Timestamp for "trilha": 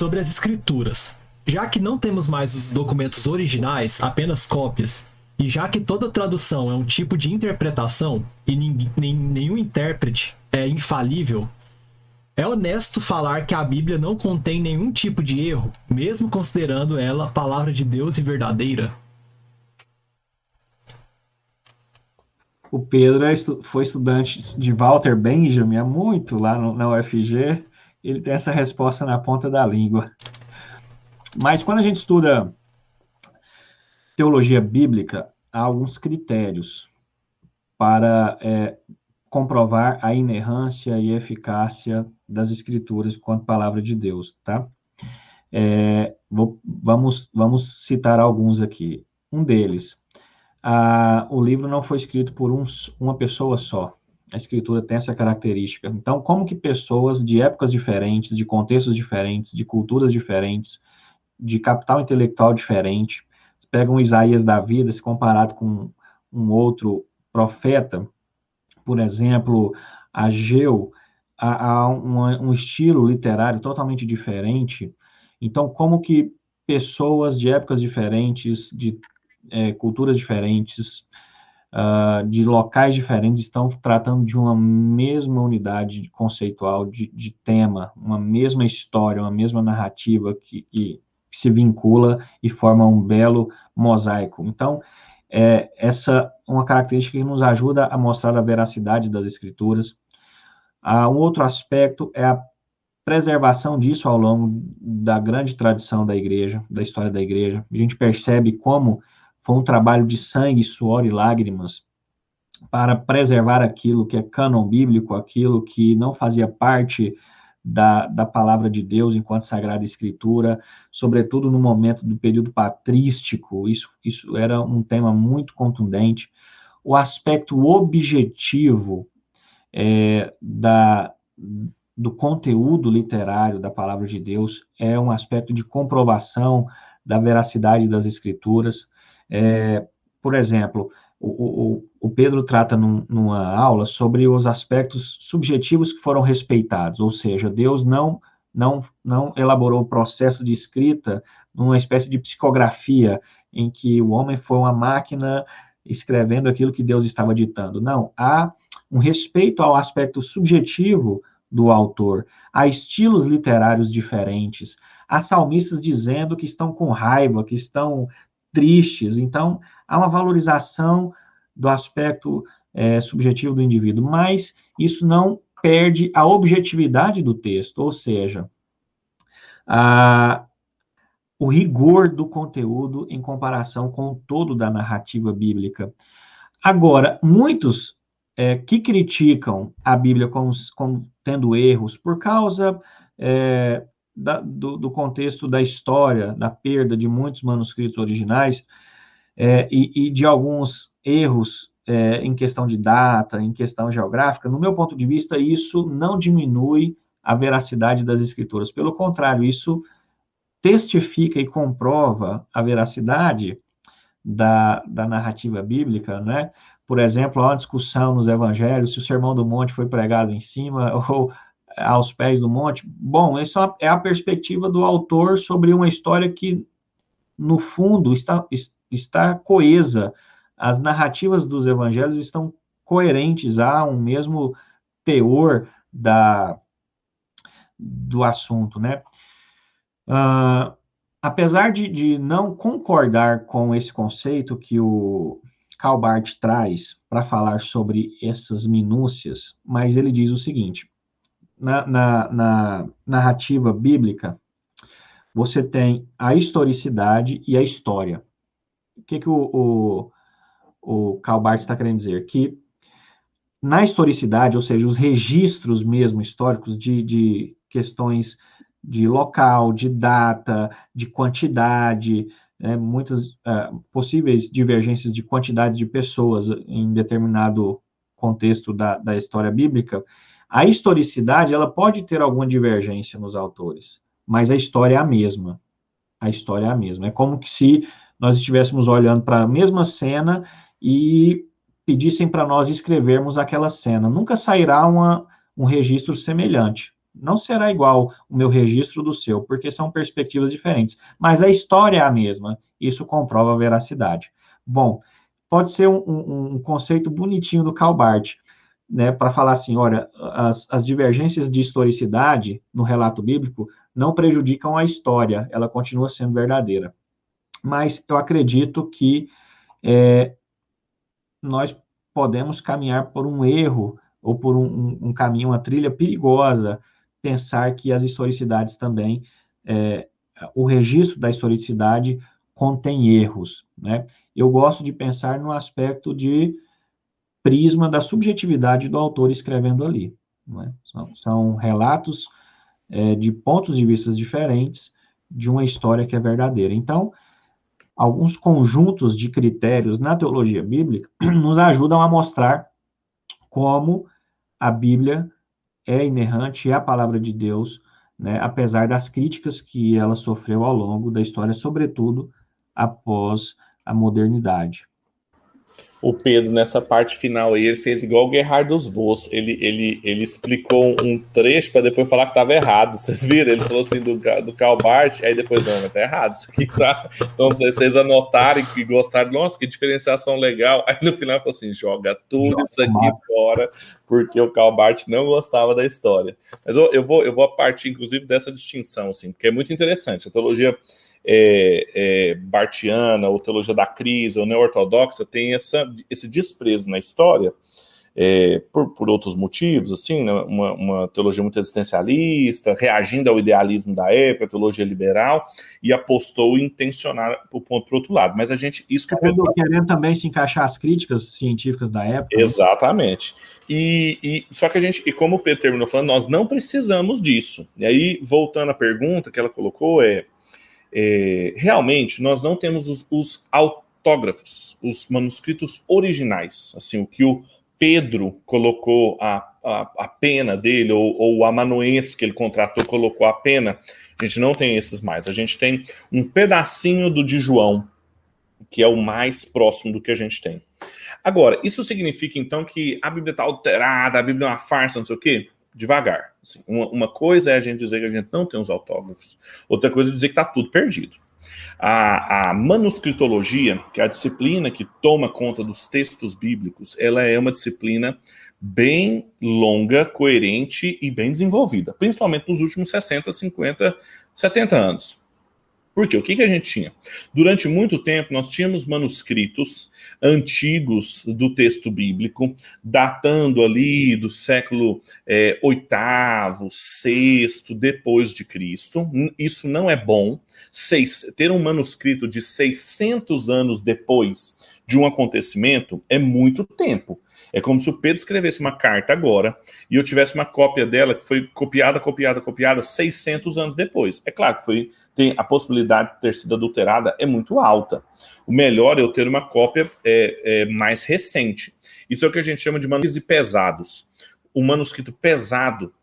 325.58-325.90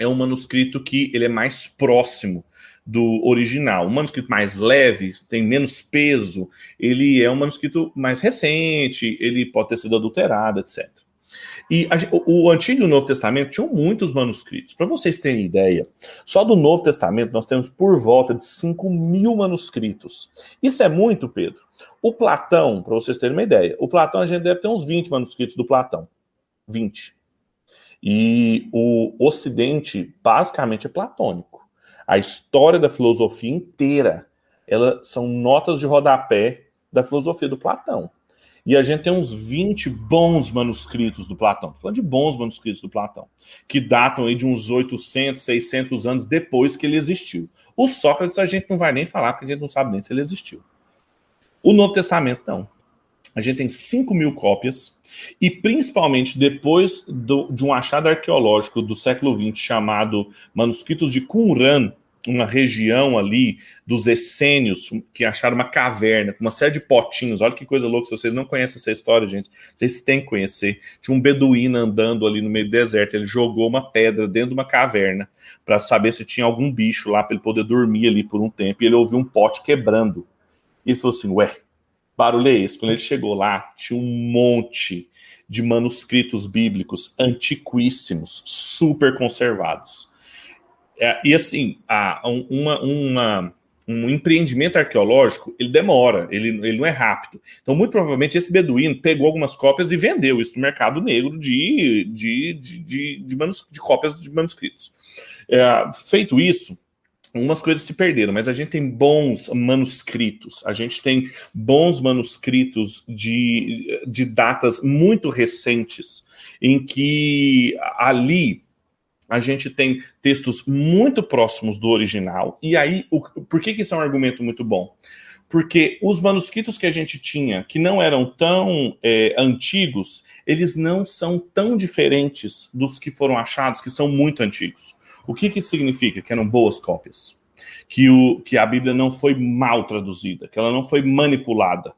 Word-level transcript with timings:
é 0.00 0.08
um 0.08 0.14
manuscrito 0.14 0.82
que 0.82 1.10
ele 1.14 1.26
é 1.26 1.28
mais 1.28 1.66
próximo 1.66 2.42
do 2.84 3.20
original. 3.24 3.86
Um 3.86 3.90
manuscrito 3.90 4.30
mais 4.30 4.56
leve, 4.56 5.12
tem 5.28 5.46
menos 5.46 5.82
peso, 5.82 6.48
ele 6.78 7.22
é 7.22 7.30
um 7.30 7.36
manuscrito 7.36 7.92
mais 7.94 8.20
recente, 8.20 9.16
ele 9.20 9.46
pode 9.46 9.68
ter 9.68 9.76
sido 9.76 9.94
adulterado, 9.94 10.58
etc. 10.58 10.88
E 11.70 11.86
a, 11.88 11.94
o, 12.10 12.46
o, 12.46 12.50
Antigo 12.50 12.82
e 12.82 12.84
o 12.84 12.88
Novo 12.88 13.06
Testamento 13.06 13.50
tinham 13.50 13.72
muitos 13.72 14.12
manuscritos. 14.12 14.74
Para 14.74 14.86
vocês 14.86 15.18
terem 15.20 15.44
ideia, 15.44 15.84
só 16.24 16.42
do 16.42 16.56
Novo 16.56 16.82
Testamento 16.82 17.32
nós 17.32 17.46
temos 17.46 17.68
por 17.68 18.00
volta 18.00 18.34
de 18.34 18.44
5 18.44 18.90
mil 18.90 19.36
manuscritos. 19.36 20.30
Isso 20.60 20.82
é 20.82 20.88
muito, 20.88 21.28
Pedro. 21.28 21.60
O 22.02 22.12
Platão, 22.12 22.82
para 22.82 22.94
vocês 22.94 23.18
terem 23.18 23.36
uma 23.36 23.42
ideia, 23.42 23.76
o 23.78 23.86
Platão 23.86 24.22
a 24.22 24.26
gente 24.26 24.42
deve 24.42 24.60
ter 24.60 24.68
uns 24.68 24.84
20 24.84 25.10
manuscritos 25.10 25.54
do 25.54 25.64
Platão. 25.64 26.08
20. 26.66 27.19
E 28.02 28.68
o 28.72 29.14
Ocidente 29.18 30.14
basicamente 30.22 30.86
é 30.86 30.90
platônico. 30.90 31.68
A 32.06 32.18
história 32.18 32.78
da 32.78 32.88
filosofia 32.88 33.50
inteira, 33.50 34.26
ela 34.66 35.00
são 35.04 35.28
notas 35.28 35.78
de 35.78 35.86
rodapé 35.86 36.66
da 36.92 37.04
filosofia 37.04 37.48
do 37.48 37.58
Platão. 37.58 38.10
E 38.64 38.76
a 38.76 38.82
gente 38.82 39.02
tem 39.02 39.12
uns 39.12 39.32
20 39.32 39.88
bons 39.88 40.50
manuscritos 40.50 41.26
do 41.26 41.36
Platão. 41.36 41.74
falando 41.74 41.94
de 41.94 42.02
bons 42.02 42.36
manuscritos 42.36 42.80
do 42.80 42.88
Platão, 42.88 43.26
que 43.66 43.80
datam 43.80 44.26
aí 44.26 44.34
de 44.34 44.46
uns 44.46 44.70
800, 44.70 45.42
600 45.42 46.06
anos 46.06 46.24
depois 46.24 46.76
que 46.76 46.86
ele 46.86 46.96
existiu. 46.96 47.48
O 47.76 47.88
Sócrates 47.88 48.38
a 48.38 48.44
gente 48.44 48.68
não 48.68 48.76
vai 48.76 48.92
nem 48.92 49.06
falar, 49.06 49.32
porque 49.32 49.46
a 49.46 49.48
gente 49.48 49.60
não 49.60 49.68
sabe 49.68 49.92
nem 49.92 50.02
se 50.02 50.12
ele 50.12 50.20
existiu. 50.20 50.62
O 51.62 51.72
Novo 51.72 51.92
Testamento, 51.92 52.42
não. 52.46 52.68
A 53.34 53.40
gente 53.40 53.56
tem 53.56 53.68
5 53.68 54.12
mil 54.14 54.34
cópias, 54.34 54.98
e 55.40 55.50
principalmente 55.50 56.38
depois 56.38 57.04
do, 57.08 57.50
de 57.50 57.64
um 57.64 57.72
achado 57.72 58.08
arqueológico 58.08 58.82
do 58.82 58.94
século 58.94 59.36
XX 59.36 59.58
chamado 59.58 60.28
Manuscritos 60.54 61.10
de 61.10 61.20
Qumran, 61.20 61.92
uma 62.28 62.44
região 62.44 63.16
ali 63.16 63.58
dos 63.86 64.06
essênios 64.06 64.90
que 65.12 65.24
acharam 65.24 65.54
uma 65.54 65.64
caverna 65.64 66.32
com 66.32 66.44
uma 66.44 66.50
série 66.50 66.72
de 66.72 66.80
potinhos. 66.80 67.40
Olha 67.40 67.54
que 67.54 67.64
coisa 67.64 67.86
louca, 67.86 68.06
se 68.06 68.10
vocês 68.10 68.34
não 68.34 68.44
conhecem 68.44 68.78
essa 68.78 68.92
história, 68.92 69.26
gente, 69.26 69.50
vocês 69.74 70.00
têm 70.00 70.20
que 70.20 70.26
conhecer. 70.26 70.80
Tinha 71.00 71.16
um 71.16 71.20
beduíno 71.20 71.78
andando 71.78 72.26
ali 72.26 72.42
no 72.42 72.50
meio 72.50 72.66
do 72.66 72.70
deserto, 72.70 73.14
ele 73.14 73.24
jogou 73.24 73.66
uma 73.66 73.90
pedra 73.90 74.28
dentro 74.28 74.50
de 74.50 74.54
uma 74.54 74.66
caverna 74.66 75.28
para 75.64 75.78
saber 75.78 76.12
se 76.12 76.24
tinha 76.24 76.44
algum 76.44 76.70
bicho 76.70 77.10
lá 77.10 77.22
para 77.22 77.34
ele 77.34 77.42
poder 77.42 77.64
dormir 77.64 78.08
ali 78.08 78.22
por 78.22 78.40
um 78.40 78.50
tempo, 78.50 78.82
e 78.82 78.86
ele 78.86 78.94
ouviu 78.94 79.18
um 79.18 79.24
pote 79.24 79.62
quebrando. 79.62 80.26
E 80.84 80.94
falou 80.94 81.16
assim: 81.16 81.28
"Ué, 81.28 81.50
barulho 82.20 82.48
é 82.48 82.58
esse?". 82.58 82.78
Quando 82.78 82.92
ele 82.92 82.98
chegou 82.98 83.34
lá, 83.34 83.70
tinha 83.76 83.98
um 83.98 84.30
monte 84.30 85.08
de 85.48 85.62
manuscritos 85.62 86.46
bíblicos 86.46 87.12
antiquíssimos, 87.18 88.42
super 88.46 89.16
conservados. 89.16 90.08
É, 90.96 91.20
e 91.24 91.34
assim, 91.34 91.78
a, 91.88 92.20
uma, 92.48 92.80
uma, 92.80 93.54
um 93.88 94.08
empreendimento 94.08 94.78
arqueológico, 94.78 95.52
ele 95.58 95.70
demora, 95.70 96.28
ele, 96.30 96.48
ele 96.48 96.78
não 96.78 96.86
é 96.86 96.90
rápido. 96.90 97.40
Então, 97.60 97.74
muito 97.74 97.90
provavelmente, 97.90 98.38
esse 98.38 98.52
beduíno 98.52 99.00
pegou 99.00 99.26
algumas 99.26 99.56
cópias 99.56 99.90
e 99.90 99.96
vendeu 99.96 100.40
isso 100.40 100.54
no 100.54 100.62
mercado 100.62 101.00
negro 101.00 101.36
de, 101.36 102.08
de, 102.12 102.52
de, 102.54 102.78
de, 102.78 103.20
de, 103.24 103.36
manus, 103.36 103.66
de 103.70 103.80
cópias 103.80 104.20
de 104.20 104.30
manuscritos. 104.30 104.92
É, 105.48 105.90
feito 106.06 106.38
isso, 106.38 106.78
algumas 107.34 107.62
coisas 107.62 107.82
se 107.82 107.94
perderam, 107.94 108.32
mas 108.32 108.48
a 108.48 108.52
gente 108.52 108.70
tem 108.70 108.88
bons 108.88 109.48
manuscritos, 109.48 110.62
a 110.66 110.72
gente 110.72 111.02
tem 111.02 111.28
bons 111.54 112.00
manuscritos 112.00 113.04
de, 113.08 114.02
de 114.06 114.24
datas 114.24 114.82
muito 114.82 115.30
recentes, 115.30 116.24
em 116.60 116.84
que 116.84 117.76
ali 117.98 118.62
a 119.28 119.38
gente 119.38 119.70
tem 119.70 120.02
textos 120.20 120.66
muito 120.66 121.22
próximos 121.22 121.78
do 121.78 121.88
original. 121.88 122.58
E 122.60 122.76
aí, 122.76 123.06
o, 123.10 123.20
por 123.20 123.60
que, 123.60 123.72
que 123.72 123.82
isso 123.82 123.94
é 123.94 123.96
um 123.96 124.00
argumento 124.00 124.42
muito 124.42 124.64
bom? 124.64 124.96
Porque 125.48 125.98
os 126.02 126.20
manuscritos 126.20 126.76
que 126.76 126.86
a 126.86 126.90
gente 126.90 127.18
tinha, 127.18 127.64
que 127.64 127.78
não 127.78 128.02
eram 128.02 128.24
tão 128.24 128.96
é, 129.02 129.34
antigos, 129.38 130.24
eles 130.46 130.74
não 130.74 131.04
são 131.04 131.38
tão 131.38 131.76
diferentes 131.76 132.68
dos 132.74 132.98
que 132.98 133.10
foram 133.10 133.38
achados, 133.38 133.80
que 133.80 133.90
são 133.90 134.08
muito 134.08 134.42
antigos. 134.42 134.94
O 135.26 135.34
que, 135.34 135.50
que 135.50 135.62
significa? 135.62 136.20
Que 136.22 136.32
eram 136.32 136.48
boas 136.48 136.80
cópias. 136.80 137.38
Que, 137.88 138.08
o, 138.08 138.40
que 138.40 138.56
a 138.56 138.64
Bíblia 138.64 138.94
não 138.94 139.10
foi 139.10 139.34
mal 139.34 139.86
traduzida, 139.86 140.48
que 140.48 140.58
ela 140.58 140.72
não 140.72 140.88
foi 140.88 141.02
manipulada, 141.02 141.92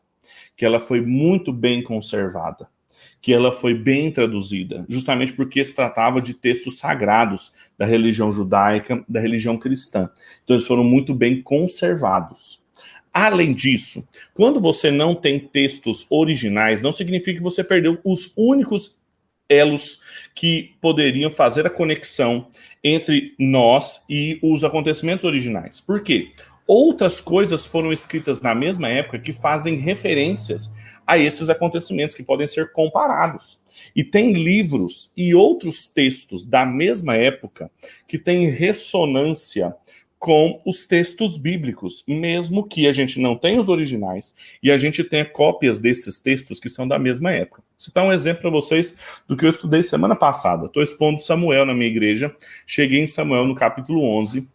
que 0.57 0.65
ela 0.65 0.81
foi 0.81 1.01
muito 1.01 1.53
bem 1.53 1.83
conservada 1.83 2.69
que 3.23 3.33
ela 3.33 3.53
foi 3.53 3.73
bem 3.73 4.11
traduzida, 4.11 4.85
justamente 4.89 5.33
porque 5.33 5.65
se 5.65 5.73
tratava 5.73 6.21
de 6.21 6.35
textos 6.35 6.79
sagrados 6.79 7.53
da 7.79 7.87
religião 7.87 8.33
judaica, 8.33 9.05
da 9.09 9.21
religião 9.21 9.57
cristã. 9.57 10.11
Então 10.43 10.57
eles 10.57 10.67
foram 10.67 10.83
muito 10.83 11.15
bem 11.15 11.41
conservados. 11.41 12.61
Além 13.15 13.53
disso, 13.53 14.09
quando 14.35 14.61
você 14.61 14.91
não 14.91 15.15
tem 15.15 15.39
textos 15.39 16.07
originais, 16.11 16.81
não 16.81 16.91
significa 16.91 17.39
que 17.39 17.45
você 17.45 17.63
perdeu 17.63 17.99
os 18.03 18.35
únicos 18.37 18.99
elos 19.49 20.01
que 20.35 20.75
poderiam 20.81 21.31
fazer 21.31 21.65
a 21.65 21.71
conexão 21.71 22.49
entre 22.83 23.35
nós 23.39 24.05
e 24.09 24.39
os 24.43 24.65
acontecimentos 24.65 25.25
originais. 25.25 25.81
Por 25.81 26.03
quê? 26.03 26.31
Outras 26.67 27.21
coisas 27.21 27.67
foram 27.67 27.93
escritas 27.93 28.41
na 28.41 28.55
mesma 28.55 28.89
época 28.89 29.19
que 29.19 29.33
fazem 29.33 29.77
referências 29.77 30.73
a 31.07 31.19
esses 31.19 31.51
acontecimentos 31.51 32.15
que 32.15 32.23
podem 32.23 32.47
ser 32.47 32.73
comparados. 32.73 33.61
E 33.95 34.05
tem 34.05 34.33
livros 34.33 35.13
e 35.17 35.35
outros 35.35 35.89
textos 35.89 36.47
da 36.47 36.65
mesma 36.65 37.17
época 37.17 37.71
que 38.07 38.19
têm 38.19 38.51
ressonância 38.51 39.75
com 40.23 40.63
os 40.65 40.87
textos 40.87 41.37
bíblicos, 41.37 42.05
mesmo 42.07 42.63
que 42.63 42.87
a 42.87 42.93
gente 42.93 43.19
não 43.19 43.37
tenha 43.37 43.59
os 43.59 43.69
originais 43.69 44.33
e 44.63 44.71
a 44.71 44.77
gente 44.77 45.03
tenha 45.03 45.25
cópias 45.25 45.81
desses 45.81 46.21
textos 46.21 46.61
que 46.61 46.69
são 46.69 46.87
da 46.87 46.97
mesma 46.97 47.33
época. 47.33 47.61
Vou 47.61 47.67
citar 47.77 48.05
um 48.05 48.13
exemplo 48.13 48.43
para 48.43 48.51
vocês 48.51 48.95
do 49.27 49.37
que 49.37 49.45
eu 49.45 49.51
estudei 49.51 49.83
semana 49.83 50.15
passada. 50.15 50.67
Estou 50.67 50.81
expondo 50.81 51.21
Samuel 51.21 51.67
na 51.67 51.75
minha 51.75 51.91
igreja, 51.91 52.33
cheguei 52.65 53.01
em 53.01 53.07
Samuel 53.07 53.47
no 53.47 53.57
capítulo 53.57 54.01
11, 54.21 54.47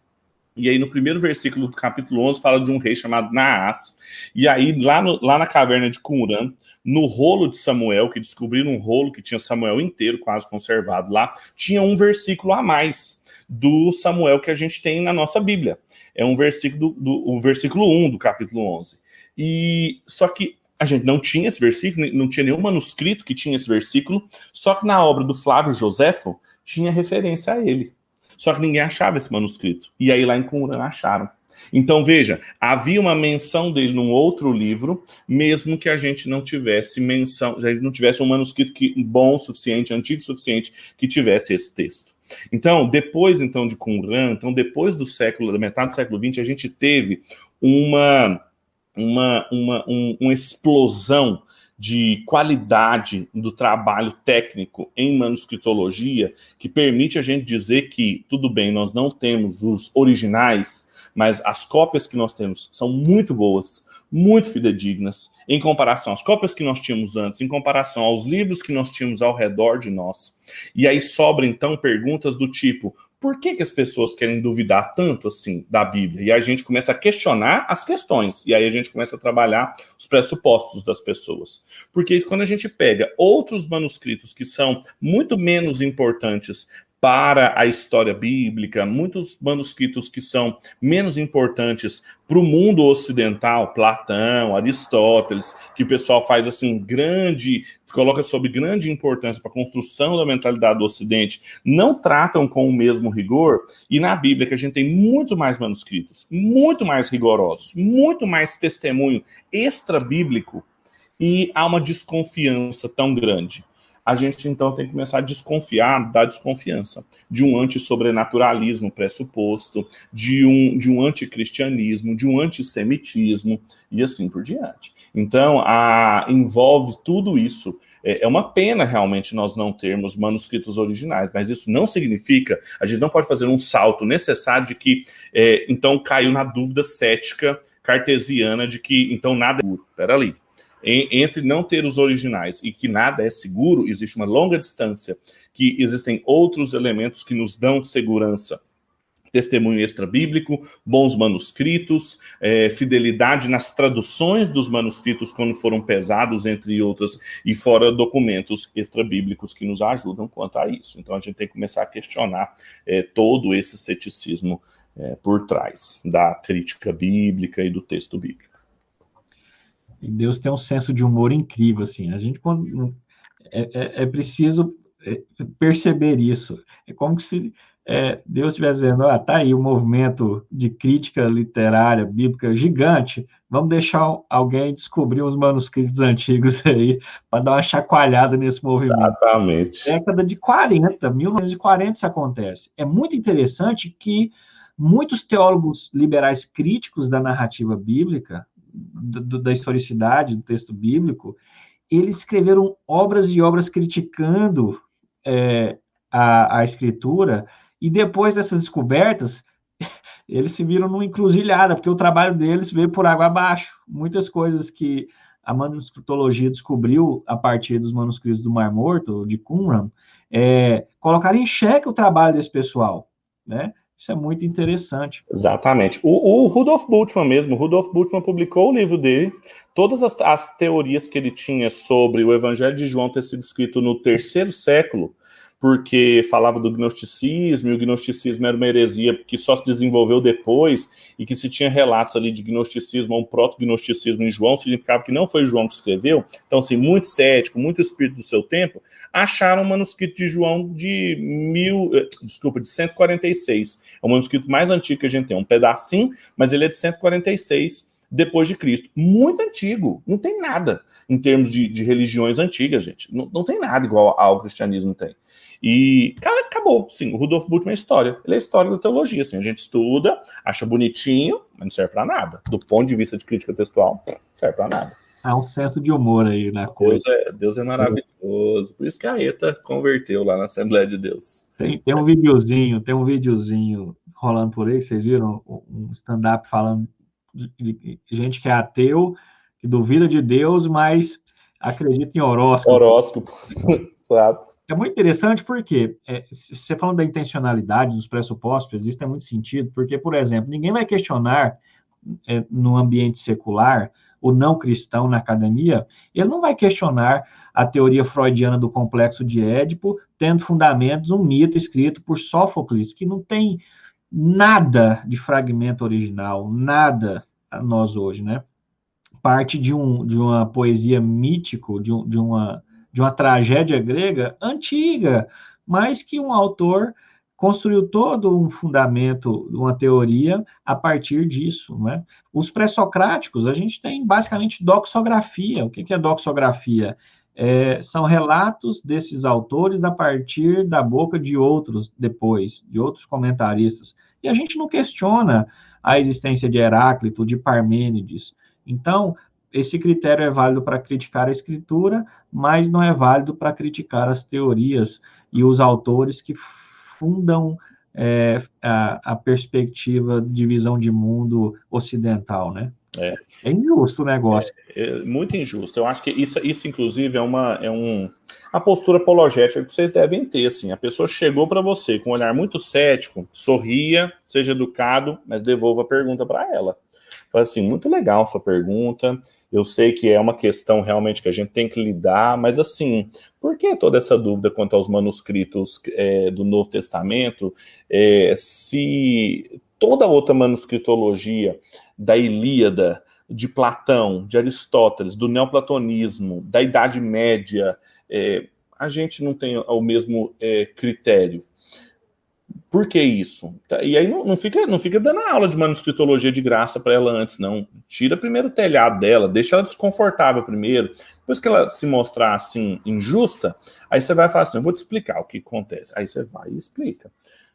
e 0.56 0.70
aí, 0.70 0.78
no 0.78 0.88
primeiro 0.88 1.20
versículo 1.20 1.68
do 1.68 1.76
capítulo 1.76 2.22
11, 2.22 2.40
fala 2.40 2.64
de 2.64 2.72
um 2.72 2.78
rei 2.78 2.96
chamado 2.96 3.32
Naás. 3.32 3.94
E 4.34 4.48
aí, 4.48 4.72
lá, 4.82 5.00
no, 5.00 5.24
lá 5.24 5.38
na 5.38 5.46
caverna 5.46 5.88
de 5.88 6.00
Qumran, 6.00 6.52
no 6.84 7.06
rolo 7.06 7.48
de 7.48 7.58
Samuel, 7.58 8.08
que 8.08 8.18
descobriram 8.18 8.72
um 8.72 8.78
rolo 8.78 9.12
que 9.12 9.20
tinha 9.20 9.38
Samuel 9.38 9.80
inteiro, 9.80 10.18
quase 10.18 10.48
conservado 10.48 11.12
lá, 11.12 11.32
tinha 11.54 11.82
um 11.82 11.94
versículo 11.94 12.54
a 12.54 12.62
mais 12.62 13.17
do 13.48 13.90
Samuel 13.92 14.40
que 14.40 14.50
a 14.50 14.54
gente 14.54 14.82
tem 14.82 15.02
na 15.02 15.12
nossa 15.12 15.40
Bíblia. 15.40 15.78
É 16.14 16.24
um 16.24 16.34
versículo 16.34 16.94
do, 16.98 17.28
o 17.28 17.40
versículo 17.40 17.88
1 17.90 18.10
do 18.10 18.18
capítulo 18.18 18.78
11. 18.80 18.98
E 19.36 20.00
só 20.06 20.28
que 20.28 20.56
a 20.78 20.84
gente 20.84 21.04
não 21.04 21.18
tinha 21.18 21.48
esse 21.48 21.58
versículo, 21.58 22.06
não 22.12 22.28
tinha 22.28 22.44
nenhum 22.44 22.60
manuscrito 22.60 23.24
que 23.24 23.34
tinha 23.34 23.56
esse 23.56 23.68
versículo, 23.68 24.24
só 24.52 24.74
que 24.74 24.86
na 24.86 25.04
obra 25.04 25.24
do 25.24 25.34
Flávio 25.34 25.72
Joséfo 25.72 26.38
tinha 26.64 26.92
referência 26.92 27.54
a 27.54 27.58
ele. 27.58 27.92
Só 28.36 28.54
que 28.54 28.60
ninguém 28.60 28.80
achava 28.80 29.18
esse 29.18 29.32
manuscrito. 29.32 29.90
E 29.98 30.12
aí 30.12 30.24
lá 30.24 30.36
em 30.36 30.44
Qumran 30.44 30.80
acharam. 30.82 31.28
Então 31.72 32.04
veja, 32.04 32.40
havia 32.60 33.00
uma 33.00 33.14
menção 33.14 33.72
dele 33.72 33.92
num 33.92 34.10
outro 34.10 34.52
livro, 34.52 35.04
mesmo 35.26 35.78
que 35.78 35.88
a 35.88 35.96
gente 35.96 36.28
não 36.28 36.42
tivesse 36.42 37.00
menção, 37.00 37.56
a 37.56 37.70
gente 37.70 37.82
não 37.82 37.90
tivesse 37.90 38.22
um 38.22 38.26
manuscrito 38.26 38.72
que 38.72 38.94
bom 39.02 39.34
o 39.34 39.38
suficiente, 39.38 39.94
antigo 39.94 40.20
o 40.20 40.24
suficiente, 40.24 40.72
que 40.96 41.06
tivesse 41.06 41.54
esse 41.54 41.74
texto. 41.74 42.12
Então, 42.52 42.88
depois 42.88 43.40
então 43.40 43.66
de 43.66 43.76
Qumran, 43.76 44.32
então 44.32 44.52
depois 44.52 44.96
do 44.96 45.06
século, 45.06 45.52
da 45.52 45.58
metade 45.58 45.90
do 45.90 45.94
século 45.94 46.20
XX, 46.24 46.38
a 46.38 46.44
gente 46.44 46.68
teve 46.68 47.20
uma 47.60 48.40
uma, 48.96 49.46
uma, 49.52 49.84
um, 49.88 50.16
uma 50.20 50.32
explosão 50.32 51.42
de 51.78 52.24
qualidade 52.26 53.28
do 53.32 53.52
trabalho 53.52 54.10
técnico 54.24 54.90
em 54.96 55.16
manuscritologia 55.16 56.34
que 56.58 56.68
permite 56.68 57.18
a 57.18 57.22
gente 57.22 57.44
dizer 57.44 57.82
que, 57.88 58.24
tudo 58.28 58.50
bem, 58.50 58.72
nós 58.72 58.92
não 58.92 59.08
temos 59.08 59.62
os 59.62 59.94
originais, 59.94 60.84
mas 61.14 61.40
as 61.44 61.64
cópias 61.64 62.06
que 62.06 62.16
nós 62.16 62.34
temos 62.34 62.68
são 62.72 62.88
muito 62.88 63.32
boas, 63.32 63.86
muito 64.10 64.50
fidedignas, 64.50 65.30
em 65.48 65.60
comparação 65.60 66.12
às 66.12 66.22
cópias 66.22 66.54
que 66.54 66.64
nós 66.64 66.80
tínhamos 66.80 67.16
antes, 67.16 67.40
em 67.40 67.48
comparação 67.48 68.02
aos 68.02 68.26
livros 68.26 68.60
que 68.60 68.72
nós 68.72 68.90
tínhamos 68.90 69.22
ao 69.22 69.34
redor 69.34 69.78
de 69.78 69.88
nós. 69.88 70.36
E 70.74 70.86
aí 70.88 71.00
sobra 71.00 71.46
então 71.46 71.76
perguntas 71.76 72.36
do 72.36 72.50
tipo: 72.50 72.94
por 73.20 73.40
que, 73.40 73.54
que 73.54 73.62
as 73.62 73.70
pessoas 73.70 74.14
querem 74.14 74.40
duvidar 74.40 74.94
tanto 74.94 75.28
assim 75.28 75.66
da 75.68 75.84
Bíblia? 75.84 76.26
E 76.26 76.32
a 76.32 76.38
gente 76.38 76.62
começa 76.62 76.92
a 76.92 76.94
questionar 76.94 77.66
as 77.68 77.84
questões, 77.84 78.46
e 78.46 78.54
aí 78.54 78.64
a 78.64 78.70
gente 78.70 78.90
começa 78.90 79.16
a 79.16 79.18
trabalhar 79.18 79.74
os 79.98 80.06
pressupostos 80.06 80.84
das 80.84 81.00
pessoas. 81.00 81.64
Porque 81.92 82.20
quando 82.22 82.42
a 82.42 82.46
gente 82.46 82.68
pega 82.68 83.12
outros 83.16 83.66
manuscritos 83.66 84.32
que 84.32 84.44
são 84.44 84.80
muito 85.00 85.36
menos 85.36 85.80
importantes 85.80 86.68
para 87.00 87.54
a 87.56 87.64
história 87.64 88.12
bíblica, 88.12 88.84
muitos 88.84 89.38
manuscritos 89.40 90.08
que 90.08 90.20
são 90.20 90.58
menos 90.82 91.16
importantes 91.16 92.02
para 92.26 92.38
o 92.38 92.42
mundo 92.42 92.84
ocidental, 92.84 93.72
Platão, 93.72 94.56
Aristóteles, 94.56 95.54
que 95.76 95.84
o 95.84 95.86
pessoal 95.86 96.26
faz 96.26 96.46
assim 96.48 96.76
grande, 96.76 97.64
coloca 97.92 98.22
sob 98.22 98.48
grande 98.48 98.90
importância 98.90 99.40
para 99.40 99.50
a 99.50 99.54
construção 99.54 100.16
da 100.16 100.26
mentalidade 100.26 100.80
do 100.80 100.84
Ocidente, 100.84 101.40
não 101.64 101.94
tratam 101.94 102.48
com 102.48 102.68
o 102.68 102.72
mesmo 102.72 103.10
rigor, 103.10 103.62
e 103.88 104.00
na 104.00 104.16
Bíblia 104.16 104.48
que 104.48 104.54
a 104.54 104.58
gente 104.58 104.74
tem 104.74 104.88
muito 104.88 105.36
mais 105.36 105.58
manuscritos, 105.58 106.26
muito 106.30 106.84
mais 106.84 107.08
rigorosos, 107.08 107.74
muito 107.74 108.26
mais 108.26 108.56
testemunho 108.56 109.22
extra-bíblico, 109.52 110.64
e 111.20 111.50
há 111.54 111.64
uma 111.64 111.80
desconfiança 111.80 112.88
tão 112.88 113.14
grande 113.14 113.64
a 114.08 114.14
gente 114.14 114.48
então 114.48 114.72
tem 114.72 114.86
que 114.86 114.92
começar 114.92 115.18
a 115.18 115.20
desconfiar 115.20 116.10
da 116.10 116.24
desconfiança, 116.24 117.04
de 117.30 117.44
um 117.44 117.60
antissobrenaturalismo 117.60 118.90
pressuposto, 118.90 119.86
de 120.10 120.46
um, 120.46 120.78
de 120.78 120.90
um 120.90 121.04
anticristianismo, 121.04 122.16
de 122.16 122.26
um 122.26 122.40
antissemitismo 122.40 123.60
e 123.92 124.02
assim 124.02 124.26
por 124.26 124.42
diante. 124.42 124.94
Então, 125.14 125.60
a, 125.60 126.24
envolve 126.26 126.96
tudo 127.04 127.36
isso. 127.36 127.78
É, 128.02 128.24
é 128.24 128.26
uma 128.26 128.50
pena 128.50 128.86
realmente 128.86 129.34
nós 129.34 129.54
não 129.54 129.74
termos 129.74 130.16
manuscritos 130.16 130.78
originais, 130.78 131.30
mas 131.34 131.50
isso 131.50 131.70
não 131.70 131.84
significa, 131.84 132.58
a 132.80 132.86
gente 132.86 133.00
não 133.00 133.10
pode 133.10 133.28
fazer 133.28 133.44
um 133.44 133.58
salto 133.58 134.06
necessário 134.06 134.68
de 134.68 134.74
que 134.74 135.02
é, 135.34 135.66
então 135.68 135.98
caiu 135.98 136.32
na 136.32 136.44
dúvida 136.44 136.82
cética 136.82 137.60
cartesiana 137.82 138.66
de 138.66 138.78
que 138.78 139.12
então 139.12 139.34
nada 139.34 139.58
é 139.58 139.60
puro. 139.60 139.86
Peraí, 139.94 140.34
entre 140.82 141.42
não 141.42 141.62
ter 141.62 141.84
os 141.84 141.98
originais 141.98 142.60
e 142.62 142.72
que 142.72 142.88
nada 142.88 143.24
é 143.24 143.30
seguro, 143.30 143.88
existe 143.88 144.16
uma 144.16 144.24
longa 144.24 144.58
distância, 144.58 145.16
que 145.52 145.76
existem 145.78 146.22
outros 146.24 146.72
elementos 146.74 147.24
que 147.24 147.34
nos 147.34 147.56
dão 147.56 147.82
segurança. 147.82 148.60
Testemunho 149.30 149.80
extra-bíblico, 149.80 150.66
bons 150.84 151.14
manuscritos, 151.14 152.18
é, 152.40 152.70
fidelidade 152.70 153.48
nas 153.48 153.74
traduções 153.74 154.50
dos 154.50 154.68
manuscritos 154.68 155.32
quando 155.32 155.54
foram 155.54 155.82
pesados, 155.82 156.46
entre 156.46 156.80
outras, 156.80 157.18
e 157.44 157.54
fora 157.54 157.92
documentos 157.92 158.70
extra-bíblicos 158.74 159.52
que 159.52 159.66
nos 159.66 159.82
ajudam 159.82 160.26
quanto 160.26 160.58
a 160.58 160.68
isso. 160.68 160.98
Então 160.98 161.14
a 161.14 161.20
gente 161.20 161.34
tem 161.34 161.46
que 161.46 161.52
começar 161.52 161.82
a 161.82 161.86
questionar 161.86 162.54
é, 162.86 163.02
todo 163.02 163.54
esse 163.54 163.76
ceticismo 163.76 164.62
é, 164.96 165.14
por 165.16 165.46
trás 165.46 166.00
da 166.04 166.34
crítica 166.34 166.92
bíblica 166.92 167.62
e 167.62 167.70
do 167.70 167.82
texto 167.82 168.18
bíblico. 168.18 168.57
E 170.08 170.10
Deus 170.10 170.38
tem 170.38 170.50
um 170.50 170.56
senso 170.56 170.92
de 170.92 171.04
humor 171.04 171.32
incrível, 171.32 171.82
assim. 171.82 172.12
A 172.12 172.18
gente 172.18 172.40
é, 173.52 173.60
é, 173.74 174.02
é 174.02 174.06
preciso 174.06 174.74
é, 175.06 175.20
perceber 175.58 176.18
isso. 176.18 176.58
É 176.86 176.94
como 176.94 177.20
se 177.20 177.52
é, 177.86 178.20
Deus 178.26 178.52
estivesse 178.52 178.80
dizendo, 178.80 179.06
ah, 179.06 179.18
tá 179.18 179.36
aí 179.36 179.54
o 179.54 179.58
um 179.58 179.62
movimento 179.62 180.46
de 180.50 180.70
crítica 180.70 181.24
literária, 181.24 182.04
bíblica 182.04 182.54
gigante, 182.54 183.26
vamos 183.48 183.68
deixar 183.68 184.18
alguém 184.28 184.74
descobrir 184.74 185.22
os 185.22 185.36
manuscritos 185.36 186.00
antigos 186.00 186.64
aí, 186.66 187.00
para 187.30 187.42
dar 187.42 187.52
uma 187.52 187.62
chacoalhada 187.62 188.36
nesse 188.36 188.62
movimento. 188.64 188.98
Exatamente. 188.98 189.84
Década 189.84 190.24
de 190.24 190.36
40, 190.36 191.10
1940 191.10 191.92
isso 191.92 192.06
acontece. 192.06 192.70
É 192.76 192.84
muito 192.84 193.14
interessante 193.14 193.94
que 193.98 194.32
muitos 194.76 195.22
teólogos 195.22 195.90
liberais 195.92 196.44
críticos 196.44 197.08
da 197.08 197.20
narrativa 197.20 197.76
bíblica, 197.76 198.46
do, 198.72 199.40
da 199.42 199.52
historicidade 199.52 200.36
do 200.36 200.42
texto 200.42 200.72
bíblico, 200.72 201.36
eles 201.90 202.18
escreveram 202.18 202.76
obras 202.86 203.30
e 203.30 203.40
obras 203.40 203.68
criticando 203.68 204.80
é, 205.24 205.78
a, 206.10 206.58
a 206.58 206.64
escritura, 206.64 207.46
e 207.80 207.88
depois 207.88 208.34
dessas 208.34 208.60
descobertas, 208.60 209.44
eles 210.28 210.52
se 210.52 210.64
viram 210.64 210.88
numa 210.88 211.04
encruzilhada, 211.04 211.74
porque 211.74 211.90
o 211.90 211.94
trabalho 211.94 212.34
deles 212.34 212.72
veio 212.72 212.90
por 212.90 213.06
água 213.06 213.26
abaixo. 213.26 213.76
Muitas 213.86 214.28
coisas 214.28 214.70
que 214.70 215.08
a 215.42 215.54
manuscritologia 215.54 216.50
descobriu 216.50 217.22
a 217.26 217.36
partir 217.36 217.78
dos 217.78 217.92
manuscritos 217.92 218.42
do 218.42 218.50
Mar 218.50 218.70
Morto, 218.70 219.26
de 219.26 219.38
Qumran, 219.38 219.90
é, 220.30 220.86
colocaram 221.00 221.38
em 221.38 221.46
xeque 221.46 221.88
o 221.88 221.92
trabalho 221.92 222.34
desse 222.34 222.50
pessoal, 222.50 223.10
né? 223.46 223.72
Isso 223.98 224.12
é 224.12 224.14
muito 224.14 224.46
interessante. 224.46 225.24
Exatamente. 225.28 225.98
O, 226.04 226.44
o 226.44 226.46
Rudolf 226.46 226.84
Bultmann 226.86 227.26
mesmo, 227.26 227.56
o 227.56 227.58
Rudolf 227.58 227.92
Bultmann 227.92 228.22
publicou 228.22 228.70
o 228.70 228.72
livro 228.72 228.96
dele, 228.96 229.32
todas 229.74 230.04
as, 230.04 230.16
as, 230.20 230.56
teorias 230.56 231.08
que 231.08 231.18
ele 231.18 231.32
tinha 231.32 231.68
sobre 231.68 232.22
o 232.22 232.32
Evangelho 232.32 232.76
de 232.76 232.86
João 232.86 233.10
ter 233.10 233.22
sido 233.22 233.40
escrito 233.40 233.80
no 233.80 234.00
terceiro 234.00 234.52
século, 234.52 235.12
porque 235.60 236.22
falava 236.30 236.60
do 236.60 236.70
gnosticismo, 236.70 237.70
e 237.70 237.72
o 237.72 237.78
gnosticismo 237.78 238.46
era 238.46 238.56
uma 238.56 238.66
heresia 238.66 239.18
que 239.26 239.36
só 239.36 239.56
se 239.56 239.64
desenvolveu 239.64 240.20
depois, 240.20 240.90
e 241.18 241.26
que 241.26 241.34
se 241.34 241.48
tinha 241.48 241.68
relatos 241.68 242.14
ali 242.14 242.30
de 242.30 242.42
gnosticismo 242.42 243.18
um 243.18 243.24
proto-gnosticismo 243.24 244.22
em 244.22 244.30
João, 244.30 244.56
significava 244.56 245.02
que 245.02 245.10
não 245.10 245.26
foi 245.26 245.46
João 245.46 245.66
que 245.66 245.74
escreveu. 245.74 246.24
Então, 246.46 246.60
assim, 246.60 246.76
muito 246.76 247.08
cético, 247.08 247.58
muito 247.58 247.80
espírito 247.80 248.16
do 248.16 248.22
seu 248.22 248.42
tempo, 248.42 248.80
acharam 249.12 249.62
o 249.62 249.68
manuscrito 249.68 250.14
de 250.16 250.28
João 250.28 250.72
de 250.72 251.16
mil, 251.20 251.90
eh, 251.92 252.08
desculpa, 252.22 252.60
de 252.60 252.68
146. 252.68 253.80
É 254.00 254.06
o 254.06 254.08
manuscrito 254.08 254.48
mais 254.48 254.70
antigo 254.70 255.00
que 255.00 255.06
a 255.06 255.10
gente 255.10 255.26
tem, 255.26 255.36
um 255.36 255.44
pedacinho, 255.44 256.10
mas 256.36 256.52
ele 256.52 256.66
é 256.66 256.68
de 256.68 256.76
146 256.76 257.88
depois 258.10 258.48
de 258.48 258.56
Cristo. 258.56 258.88
Muito 258.94 259.42
antigo, 259.42 260.02
não 260.06 260.16
tem 260.16 260.40
nada 260.40 260.82
em 261.08 261.18
termos 261.18 261.50
de, 261.50 261.68
de 261.68 261.84
religiões 261.84 262.38
antigas, 262.38 262.84
gente. 262.84 263.14
Não, 263.14 263.28
não 263.32 263.44
tem 263.44 263.58
nada 263.60 263.84
igual 263.84 264.18
ao 264.18 264.40
cristianismo 264.40 264.94
tem. 264.94 265.14
E, 265.62 266.14
cara, 266.20 266.46
acabou. 266.46 266.88
Sim, 266.88 267.12
o 267.12 267.16
Rudolf 267.16 267.46
Bultmann 267.48 267.72
é 267.72 267.74
história. 267.74 268.18
Ele 268.24 268.34
é 268.34 268.38
história 268.38 268.70
da 268.70 268.78
teologia. 268.78 269.22
Assim, 269.22 269.36
a 269.36 269.42
gente 269.42 269.58
estuda, 269.58 270.20
acha 270.44 270.64
bonitinho, 270.64 271.40
mas 271.52 271.60
não 271.60 271.70
serve 271.70 271.92
para 271.92 272.06
nada. 272.06 272.40
Do 272.48 272.58
ponto 272.58 272.86
de 272.86 272.94
vista 272.94 273.16
de 273.16 273.24
crítica 273.24 273.52
textual, 273.52 274.00
não 274.06 274.16
serve 274.34 274.56
para 274.56 274.68
nada. 274.68 274.96
Há 275.22 275.36
um 275.36 275.42
senso 275.42 275.80
de 275.80 275.90
humor 275.90 276.26
aí 276.26 276.52
na 276.52 276.68
coisa. 276.68 277.02
Deus 277.04 277.26
é, 277.26 277.32
Deus 277.32 277.58
é 277.58 277.64
maravilhoso. 277.64 278.74
Por 278.76 278.86
isso 278.86 278.98
que 278.98 279.06
a 279.06 279.20
ETA 279.20 279.52
converteu 279.64 280.22
lá 280.22 280.36
na 280.36 280.44
Assembleia 280.44 280.86
de 280.86 280.96
Deus. 280.96 281.48
Tem, 281.58 281.78
tem 281.78 281.94
um 281.94 282.04
videozinho, 282.04 282.80
tem 282.80 282.94
um 282.94 283.04
videozinho 283.04 283.96
rolando 284.14 284.52
por 284.52 284.68
aí, 284.68 284.80
vocês 284.80 285.02
viram? 285.02 285.42
Um 285.46 285.88
stand-up 285.90 286.48
falando 286.48 286.88
de, 287.34 287.72
de 287.72 288.00
gente 288.10 288.40
que 288.40 288.48
é 288.48 288.52
ateu, 288.52 289.14
que 289.58 289.66
duvida 289.66 290.06
de 290.06 290.22
Deus, 290.22 290.66
mas 290.66 291.18
acredita 291.60 292.16
em 292.16 292.20
horóscopo. 292.20 292.74
Horóscopo. 292.74 293.32
Exato. 294.00 294.57
É 294.68 294.74
muito 294.74 294.92
interessante 294.92 295.42
porque, 295.42 295.96
é, 296.06 296.24
você 296.30 296.76
falando 296.76 296.98
da 296.98 297.04
intencionalidade, 297.04 297.96
dos 297.96 298.06
pressupostos, 298.06 298.86
isso 298.86 298.98
tem 298.98 299.08
muito 299.08 299.24
sentido, 299.24 299.72
porque, 299.74 299.96
por 299.96 300.14
exemplo, 300.14 300.50
ninguém 300.50 300.70
vai 300.70 300.84
questionar 300.84 301.56
é, 302.28 302.44
no 302.50 302.76
ambiente 302.76 303.18
secular, 303.18 303.90
o 304.20 304.30
não 304.30 304.58
cristão 304.58 305.08
na 305.08 305.16
academia, 305.16 305.86
ele 306.14 306.28
não 306.28 306.42
vai 306.42 306.54
questionar 306.54 307.24
a 307.54 307.66
teoria 307.66 308.04
freudiana 308.04 308.58
do 308.58 308.68
complexo 308.68 309.24
de 309.24 309.40
Édipo, 309.42 309.98
tendo 310.18 310.42
fundamentos 310.42 311.10
um 311.10 311.22
mito 311.22 311.56
escrito 311.56 312.02
por 312.02 312.18
Sófocles, 312.18 312.92
que 312.92 313.06
não 313.06 313.22
tem 313.22 313.58
nada 314.12 315.02
de 315.06 315.16
fragmento 315.16 315.82
original, 315.82 316.50
nada 316.50 317.24
a 317.50 317.62
nós 317.62 317.96
hoje, 317.96 318.22
né? 318.22 318.42
Parte 319.22 319.58
de, 319.58 319.72
um, 319.72 320.04
de 320.04 320.18
uma 320.18 320.44
poesia 320.44 321.00
mítico, 321.00 321.80
de, 321.80 321.92
um, 321.92 322.06
de 322.06 322.18
uma 322.18 322.62
de 322.98 323.02
uma 323.02 323.12
tragédia 323.12 323.80
grega 323.80 324.36
antiga, 324.42 325.28
mas 325.64 326.02
que 326.02 326.18
um 326.18 326.32
autor 326.32 326.92
construiu 327.36 327.86
todo 327.86 328.36
um 328.36 328.50
fundamento, 328.50 329.48
uma 329.52 329.72
teoria 329.72 330.44
a 330.66 330.74
partir 330.74 331.24
disso. 331.24 331.78
Né? 331.78 332.02
Os 332.32 332.50
pré-socráticos, 332.50 333.46
a 333.46 333.52
gente 333.52 333.80
tem 333.80 334.04
basicamente 334.04 334.64
doxografia. 334.64 335.64
O 335.64 335.70
que 335.70 335.94
é 335.94 335.96
doxografia? 335.96 336.96
É, 337.36 337.80
são 337.80 338.04
relatos 338.04 338.82
desses 338.82 339.24
autores 339.24 339.84
a 339.84 339.92
partir 339.92 340.66
da 340.66 340.82
boca 340.82 341.20
de 341.20 341.36
outros 341.36 341.92
depois, 341.96 342.66
de 342.68 342.80
outros 342.80 343.06
comentaristas. 343.06 343.94
E 344.20 344.28
a 344.28 344.34
gente 344.34 344.58
não 344.58 344.66
questiona 344.66 345.46
a 345.80 346.00
existência 346.00 346.48
de 346.48 346.58
Heráclito, 346.58 347.24
de 347.24 347.36
Parmênides. 347.36 348.34
Então, 348.66 349.14
esse 349.52 349.78
critério 349.78 350.24
é 350.24 350.30
válido 350.30 350.62
para 350.62 350.78
criticar 350.78 351.28
a 351.28 351.32
escritura, 351.32 352.04
mas 352.32 352.68
não 352.68 352.82
é 352.82 352.92
válido 352.92 353.34
para 353.34 353.52
criticar 353.52 354.08
as 354.08 354.24
teorias 354.24 355.00
e 355.32 355.42
os 355.42 355.60
autores 355.60 356.20
que 356.20 356.34
fundam 356.34 357.56
é, 357.94 358.42
a, 358.62 359.12
a, 359.12 359.16
perspectiva 359.16 360.20
de 360.20 360.46
visão 360.46 360.78
de 360.78 360.90
mundo 360.90 361.56
ocidental, 361.70 362.52
né? 362.52 362.72
É, 362.96 363.14
é 363.44 363.50
injusto 363.50 364.02
o 364.02 364.04
negócio. 364.04 364.52
É, 364.74 364.82
é, 364.82 365.02
muito 365.02 365.36
injusto. 365.36 365.78
Eu 365.78 365.86
acho 365.86 366.02
que 366.02 366.10
isso, 366.10 366.38
isso 366.44 366.66
inclusive, 366.66 367.18
é 367.18 367.20
uma, 367.20 367.58
é 367.62 367.70
um, 367.70 368.10
a 368.52 368.60
postura 368.60 368.98
apologética 368.98 369.64
que 369.64 369.72
vocês 369.72 369.90
devem 369.90 370.24
ter. 370.24 370.46
Assim, 370.46 370.72
a 370.72 370.76
pessoa 370.76 371.06
chegou 371.08 371.46
para 371.46 371.60
você 371.60 371.98
com 371.98 372.10
um 372.10 372.12
olhar 372.12 372.34
muito 372.34 372.58
cético, 372.58 373.28
sorria, 373.32 374.12
seja 374.26 374.52
educado, 374.52 375.18
mas 375.26 375.42
devolva 375.42 375.82
a 375.82 375.86
pergunta 375.86 376.24
para 376.24 376.54
ela. 376.54 376.76
Assim, 377.32 377.60
muito 377.60 377.88
legal 377.88 378.26
sua 378.26 378.42
pergunta. 378.42 379.20
Eu 379.50 379.64
sei 379.64 379.92
que 379.92 380.08
é 380.08 380.20
uma 380.20 380.34
questão 380.34 380.80
realmente 380.80 381.22
que 381.22 381.28
a 381.28 381.32
gente 381.32 381.50
tem 381.50 381.68
que 381.68 381.82
lidar, 381.82 382.36
mas 382.36 382.58
assim, 382.58 383.10
por 383.40 383.56
que 383.56 383.74
toda 383.76 383.98
essa 383.98 384.16
dúvida 384.16 384.50
quanto 384.50 384.76
aos 384.76 384.88
manuscritos 384.88 385.80
é, 385.88 386.30
do 386.30 386.44
Novo 386.44 386.68
Testamento? 386.68 387.54
É, 387.88 388.34
se 388.36 389.60
toda 389.78 390.06
outra 390.06 390.34
manuscritologia 390.34 391.58
da 391.96 392.16
Ilíada, 392.16 393.02
de 393.28 393.46
Platão, 393.46 394.26
de 394.26 394.38
Aristóteles, 394.38 395.14
do 395.14 395.28
neoplatonismo, 395.28 396.42
da 396.42 396.62
Idade 396.62 397.00
Média, 397.00 397.76
é, 398.08 398.46
a 398.78 398.88
gente 398.88 399.22
não 399.22 399.34
tem 399.34 399.58
o 399.58 399.80
mesmo 399.80 400.34
é, 400.40 400.66
critério. 400.66 401.44
Por 402.70 402.86
que 402.86 403.00
isso? 403.00 403.58
Tá, 403.66 403.82
e 403.82 403.96
aí 403.96 404.06
não, 404.06 404.24
não, 404.24 404.36
fica, 404.36 404.66
não 404.66 404.78
fica 404.78 405.00
dando 405.00 405.20
aula 405.20 405.48
de 405.48 405.56
manuscritologia 405.56 406.30
de 406.30 406.42
graça 406.42 406.78
para 406.78 406.92
ela 406.92 407.12
antes, 407.12 407.38
não. 407.38 407.66
Tira 407.86 408.16
primeiro 408.16 408.48
o 408.48 408.50
telhado 408.50 409.00
dela, 409.00 409.26
deixa 409.28 409.56
ela 409.56 409.62
desconfortável 409.62 410.42
primeiro. 410.42 410.92
Depois 411.20 411.40
que 411.40 411.48
ela 411.48 411.70
se 411.70 411.86
mostrar 411.86 412.34
assim, 412.34 412.80
injusta, 412.84 413.56
aí 413.90 414.00
você 414.00 414.12
vai 414.12 414.28
falar 414.28 414.42
assim: 414.42 414.58
eu 414.58 414.62
vou 414.62 414.72
te 414.72 414.78
explicar 414.78 415.18
o 415.20 415.24
que 415.24 415.38
acontece. 415.38 415.92
Aí 415.96 416.06
você 416.06 416.24
vai 416.24 416.50
e 416.50 416.58
explica. 416.58 417.10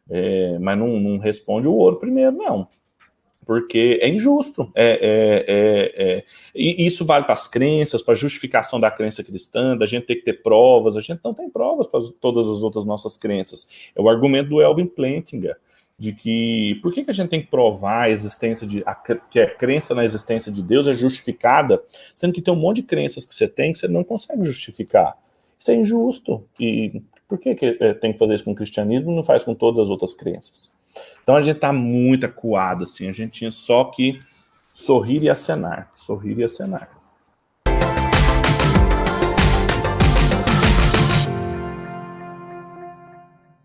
É, 0.10 0.58
mas 0.60 0.78
não, 0.78 1.00
não 1.00 1.18
responde 1.18 1.68
o 1.68 1.74
ouro 1.74 1.98
primeiro, 1.98 2.32
não 2.32 2.68
porque 3.46 4.00
é 4.02 4.10
injusto. 4.10 4.72
É, 4.74 4.86
é, 4.86 5.46
é, 5.48 6.18
é. 6.18 6.24
E 6.56 6.86
isso 6.86 7.06
vale 7.06 7.26
para 7.26 7.34
as 7.34 7.48
crenças, 7.48 8.02
para 8.02 8.14
a 8.14 8.18
justificação 8.18 8.80
da 8.80 8.90
crença 8.90 9.24
cristã, 9.24 9.78
da 9.78 9.86
gente 9.86 10.06
ter 10.06 10.16
que 10.16 10.24
ter 10.24 10.42
provas. 10.42 10.96
A 10.98 11.02
gente 11.02 11.20
não 11.24 11.34
tem 11.34 11.50
provas 11.50 11.88
para 11.88 12.00
todas 12.20 12.48
as 12.48 12.64
outras 12.64 12.86
nossas 12.86 13.18
crenças. 13.18 13.68
É 13.96 14.02
o 14.02 14.10
argumento 14.10 14.50
do 14.50 14.62
Elvin 14.62 14.86
Plantinga, 14.86 15.58
de 15.98 16.14
que 16.14 16.80
por 16.82 16.92
que, 16.92 17.04
que 17.04 17.12
a 17.12 17.14
gente 17.14 17.30
tem 17.30 17.42
que 17.42 17.48
provar 17.48 18.04
a 18.04 18.10
existência 18.10 18.66
de 18.66 18.84
a, 18.86 18.96
que 18.96 19.40
a 19.40 19.56
crença 19.56 19.94
na 19.94 20.04
existência 20.04 20.52
de 20.52 20.62
Deus 20.62 20.88
é 20.88 20.94
justificada, 20.94 21.82
sendo 22.16 22.34
que 22.34 22.42
tem 22.42 22.54
um 22.54 22.58
monte 22.58 22.78
de 22.78 22.84
crenças 22.84 23.26
que 23.26 23.34
você 23.34 23.48
tem 23.48 23.72
que 23.72 23.80
você 23.80 23.88
não 23.88 24.04
consegue 24.04 24.44
justificar. 24.44 25.18
Isso 25.60 25.72
é 25.72 25.76
injusto. 25.76 26.44
E 26.60 27.02
por 27.28 27.38
que, 27.38 27.56
que 27.56 27.78
é, 27.80 27.94
tem 27.94 28.14
que 28.14 28.20
fazer 28.20 28.36
isso 28.36 28.44
com 28.44 28.52
o 28.52 28.56
cristianismo 28.56 29.12
e 29.12 29.16
não 29.16 29.24
faz 29.24 29.44
com 29.44 29.54
todas 29.54 29.82
as 29.82 29.90
outras 29.90 30.14
crenças? 30.14 30.72
Então 31.24 31.36
a 31.36 31.42
gente 31.42 31.60
tá 31.60 31.74
muito 31.74 32.26
acuado, 32.26 32.84
assim, 32.84 33.08
a 33.08 33.12
gente 33.12 33.40
tinha 33.40 33.52
só 33.52 33.86
que 33.86 34.20
sorrir 34.74 35.24
e 35.24 35.30
acenar, 35.30 35.90
sorrir 35.96 36.40
e 36.40 36.44
acenar. 36.44 37.03